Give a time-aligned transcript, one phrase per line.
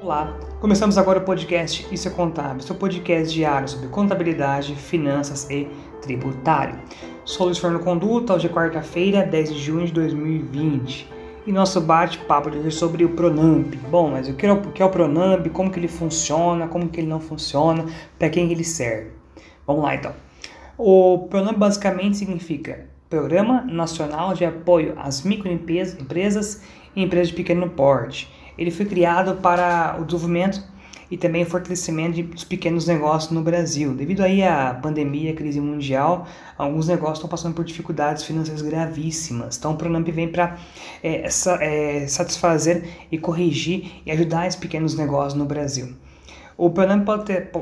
[0.00, 5.68] Olá, começamos agora o podcast Isso é Contábil, seu podcast diário sobre contabilidade, finanças e
[6.00, 6.78] tributário.
[7.24, 11.08] Sou Luiz Fernando Conduta, hoje é quarta-feira, 10 de junho de 2020.
[11.48, 13.74] E nosso bate-papo de hoje é sobre o Pronamp.
[13.90, 16.88] Bom, mas o que é o, que é o Pronamp, como que ele funciona, como
[16.88, 17.84] que ele não funciona,
[18.16, 19.10] para quem ele serve.
[19.66, 20.14] Vamos lá então.
[20.78, 26.62] O Pronamp basicamente significa Programa Nacional de Apoio às Microempresas
[26.94, 30.62] e Empresas de Pequeno Porte ele foi criado para o desenvolvimento
[31.10, 33.94] e também o fortalecimento dos pequenos negócios no Brasil.
[33.94, 36.26] Devido aí à pandemia, à crise mundial,
[36.56, 39.56] alguns negócios estão passando por dificuldades financeiras gravíssimas.
[39.56, 40.58] Então, o Pronamp vem para
[41.02, 41.26] é,
[41.60, 45.94] é, satisfazer e corrigir e ajudar esses pequenos negócios no Brasil.
[46.56, 47.06] O Pronamp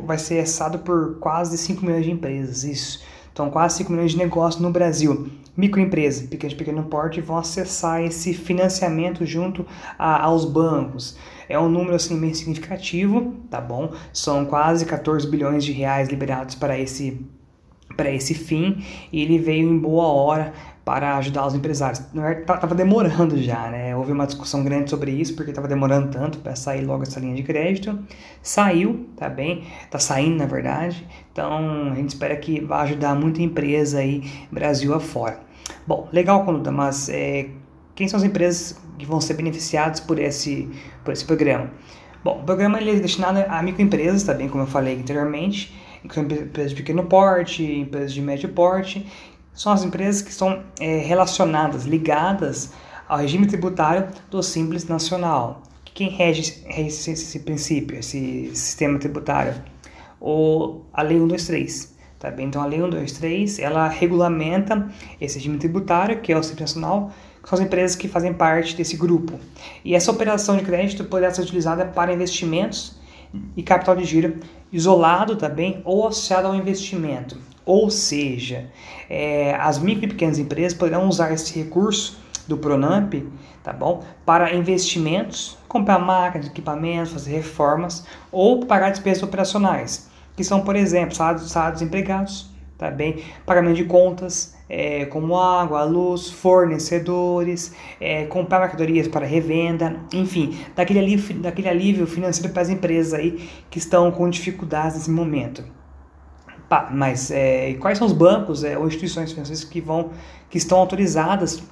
[0.04, 3.04] vai ser acessado por quase 5 milhões de empresas, isso.
[3.36, 5.28] Então, quase 5 milhões de negócios no Brasil.
[5.54, 9.66] Microempresas, pequeno de pequeno porte, vão acessar esse financiamento junto
[9.98, 11.18] a, aos bancos.
[11.46, 13.92] É um número assim bem significativo, tá bom?
[14.10, 17.20] São quase 14 bilhões de reais liberados para esse
[17.94, 20.52] para esse fim e ele veio em boa hora
[20.86, 22.00] para ajudar os empresários.
[22.38, 23.96] Estava demorando já, né?
[23.96, 27.34] Houve uma discussão grande sobre isso, porque estava demorando tanto para sair logo essa linha
[27.34, 27.98] de crédito.
[28.40, 29.64] Saiu, tá bem?
[29.82, 31.04] Está saindo, na verdade.
[31.32, 35.40] Então, a gente espera que vá ajudar muita empresa aí, Brasil afora.
[35.84, 37.48] Bom, legal, Conduta, mas é,
[37.96, 40.70] quem são as empresas que vão ser beneficiadas por esse,
[41.04, 41.68] por esse programa?
[42.22, 44.48] Bom, o programa ele é destinado a microempresas, tá bem?
[44.48, 49.04] Como eu falei anteriormente, empresas de pequeno porte, empresas de médio porte,
[49.56, 52.72] são as empresas que estão é, relacionadas, ligadas
[53.08, 55.62] ao regime tributário do Simples Nacional.
[55.94, 59.54] Quem rege, rege esse, esse, princípio, esse sistema tributário?
[60.20, 61.96] O, a Lei 123.
[62.18, 62.46] Tá bem?
[62.46, 64.88] Então, a Lei 123, ela regulamenta
[65.20, 67.10] esse regime tributário, que é o Simples Nacional,
[67.42, 69.38] que são as empresas que fazem parte desse grupo.
[69.82, 72.98] E essa operação de crédito poderá ser utilizada para investimentos
[73.56, 74.38] e capital de giro
[74.70, 77.38] isolado também ou associado ao investimento.
[77.66, 78.70] Ou seja,
[79.10, 82.16] é, as micro e pequenas empresas poderão usar esse recurso
[82.46, 83.12] do Pronamp,
[83.64, 84.04] tá bom?
[84.24, 91.16] Para investimentos, comprar máquinas, equipamentos, fazer reformas ou pagar despesas operacionais, que são, por exemplo,
[91.16, 93.24] salários, salários empregados, tá bem?
[93.44, 101.00] Pagamento de contas, é, como água, luz, fornecedores, é, comprar mercadorias para revenda, enfim, daquele
[101.00, 105.64] alívio, daquele alívio financeiro para as empresas aí que estão com dificuldades nesse momento.
[106.68, 110.10] Pá, mas é, quais são os bancos é, ou instituições financeiras que vão
[110.50, 111.62] que estão autorizadas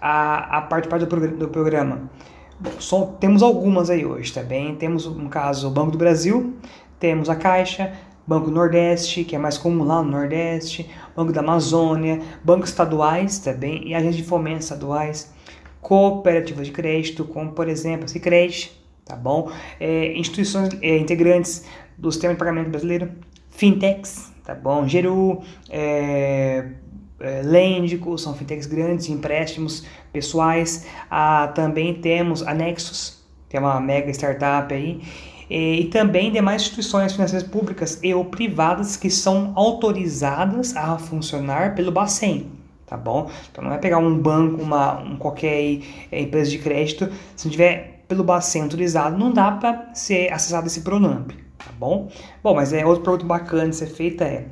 [0.00, 1.06] a, a participar do,
[1.36, 2.10] do programa?
[2.58, 4.42] Bom, só, temos algumas aí hoje, tá?
[4.78, 6.54] Temos, no caso, o Banco do Brasil,
[7.00, 7.92] temos a Caixa,
[8.26, 13.80] Banco Nordeste, que é mais comum lá no Nordeste, Banco da Amazônia, bancos estaduais também
[13.80, 15.34] tá e agências de fomento estaduais,
[15.80, 18.72] cooperativas de crédito, como por exemplo a Cicred,
[19.04, 19.50] tá bom?
[19.78, 21.66] É, instituições é, integrantes
[21.98, 23.10] do sistema de pagamento brasileiro,
[23.50, 24.86] fintechs, tá bom?
[24.86, 26.66] Geru, é,
[27.20, 27.42] é,
[28.18, 30.86] são fintechs grandes, empréstimos pessoais.
[31.10, 35.00] Ah, também temos a Nexus, que é uma mega startup aí.
[35.48, 41.74] E, e também demais instituições financeiras públicas e ou privadas que são autorizadas a funcionar
[41.74, 42.50] pelo Bacen,
[42.86, 43.30] tá bom?
[43.50, 45.80] Então não é pegar um banco, uma um qualquer
[46.10, 50.66] é, empresa de crédito, se não tiver pelo Bacen autorizado, não dá para ser acessado
[50.66, 51.32] esse Pronamp
[51.64, 52.08] tá bom?
[52.42, 54.46] Bom, mas é outro produto bacana de ser feita é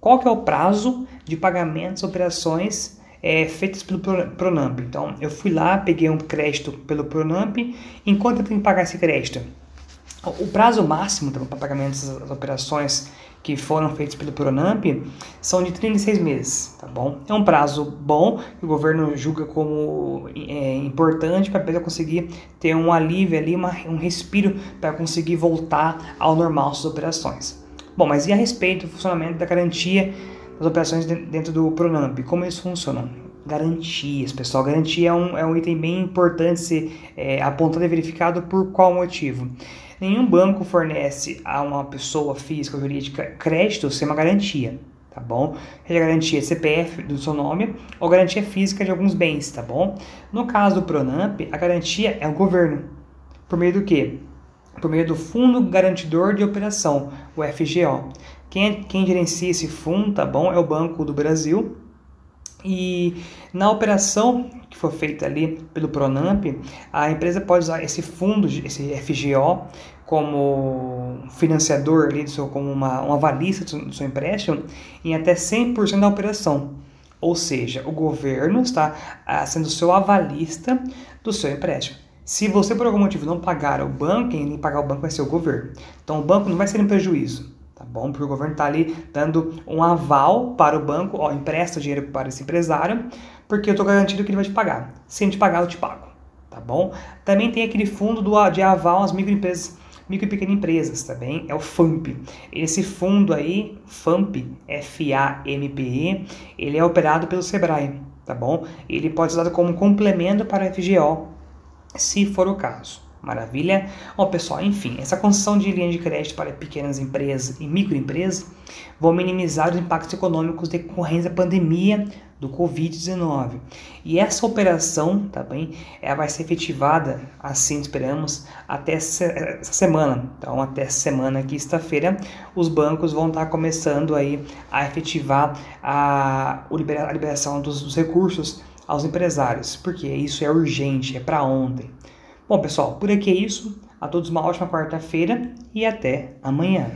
[0.00, 4.80] qual que é o prazo de pagamentos operações é, feitas pelo Pronamp.
[4.80, 7.56] Então, eu fui lá, peguei um crédito pelo Pronamp,
[8.04, 9.40] enquanto eu tenho que pagar esse crédito?
[10.26, 13.10] O prazo máximo para pagamento dessas operações
[13.42, 14.82] que foram feitos pelo Pronamp
[15.38, 17.18] são de 36 meses, tá bom?
[17.28, 22.30] É um prazo bom que o governo julga como é, importante para a empresa conseguir
[22.58, 27.62] ter um alívio ali, uma, um respiro para conseguir voltar ao normal suas operações.
[27.94, 30.14] Bom, mas e a respeito do funcionamento da garantia
[30.58, 32.18] das operações dentro do Pronamp?
[32.20, 33.10] Como eles funcionam?
[33.46, 34.64] Garantias, pessoal.
[34.64, 38.94] Garantia é um, é um item bem importante ser é, apontado e verificado por qual
[38.94, 39.50] motivo?
[40.00, 44.78] Nenhum banco fornece a uma pessoa física ou jurídica crédito sem uma garantia,
[45.10, 45.56] tá bom?
[45.86, 49.98] Seja garantia CPF do seu nome ou garantia física de alguns bens, tá bom?
[50.32, 52.84] No caso do Pronamp, a garantia é o governo.
[53.48, 54.18] Por meio do quê?
[54.80, 58.12] Por meio do Fundo Garantidor de Operação, o FGO.
[58.50, 60.52] Quem, quem gerencia esse fundo, tá bom?
[60.52, 61.76] É o Banco do Brasil,
[62.64, 66.44] e na operação que foi feita ali pelo Pronamp,
[66.92, 69.68] a empresa pode usar esse fundo, esse FGO,
[70.04, 74.64] como financiador ali como uma, uma avalista do seu, empréstimo
[75.04, 76.74] em até 100% da operação.
[77.20, 80.82] Ou seja, o governo está ah, sendo seu avalista
[81.22, 81.98] do seu empréstimo.
[82.24, 85.22] Se você por algum motivo não pagar o banco, quem pagar o banco vai ser
[85.22, 85.70] o governo.
[86.02, 87.53] Então o banco não vai ser um prejuízo,
[87.94, 88.10] bom?
[88.10, 92.28] Porque o governo está ali dando um aval para o banco, ó, empresta dinheiro para
[92.28, 93.04] esse empresário,
[93.46, 94.92] porque eu estou garantido que ele vai te pagar.
[95.06, 96.08] Se ele te pagar, eu te pago,
[96.50, 96.92] tá bom?
[97.24, 101.16] Também tem aquele fundo do, de aval às microempresas micro e pequenas empresas, tá
[101.48, 102.14] é o FAMP.
[102.52, 106.26] Esse fundo aí, FAMP, F-A-M-P-E,
[106.58, 108.66] ele é operado pelo Sebrae, tá bom?
[108.86, 111.28] Ele pode ser usado como complemento para o FGO,
[111.96, 113.00] se for o caso.
[113.24, 113.88] Maravilha?
[114.16, 118.46] Bom, pessoal, enfim, essa concessão de linha de crédito para pequenas empresas e microempresas
[119.00, 122.06] vão minimizar os impactos econômicos decorrentes da pandemia
[122.38, 123.58] do Covid-19.
[124.04, 125.72] E essa operação, tá bem,
[126.02, 130.30] ela vai ser efetivada, assim esperamos, até essa semana.
[130.38, 132.18] Então, até semana, quinta-feira,
[132.54, 139.04] os bancos vão estar começando aí a efetivar a, a liberação dos, dos recursos aos
[139.04, 141.90] empresários, porque isso é urgente, é para ontem.
[142.46, 143.80] Bom, pessoal, por aqui é isso.
[143.98, 146.90] A todos uma ótima quarta-feira e até amanhã.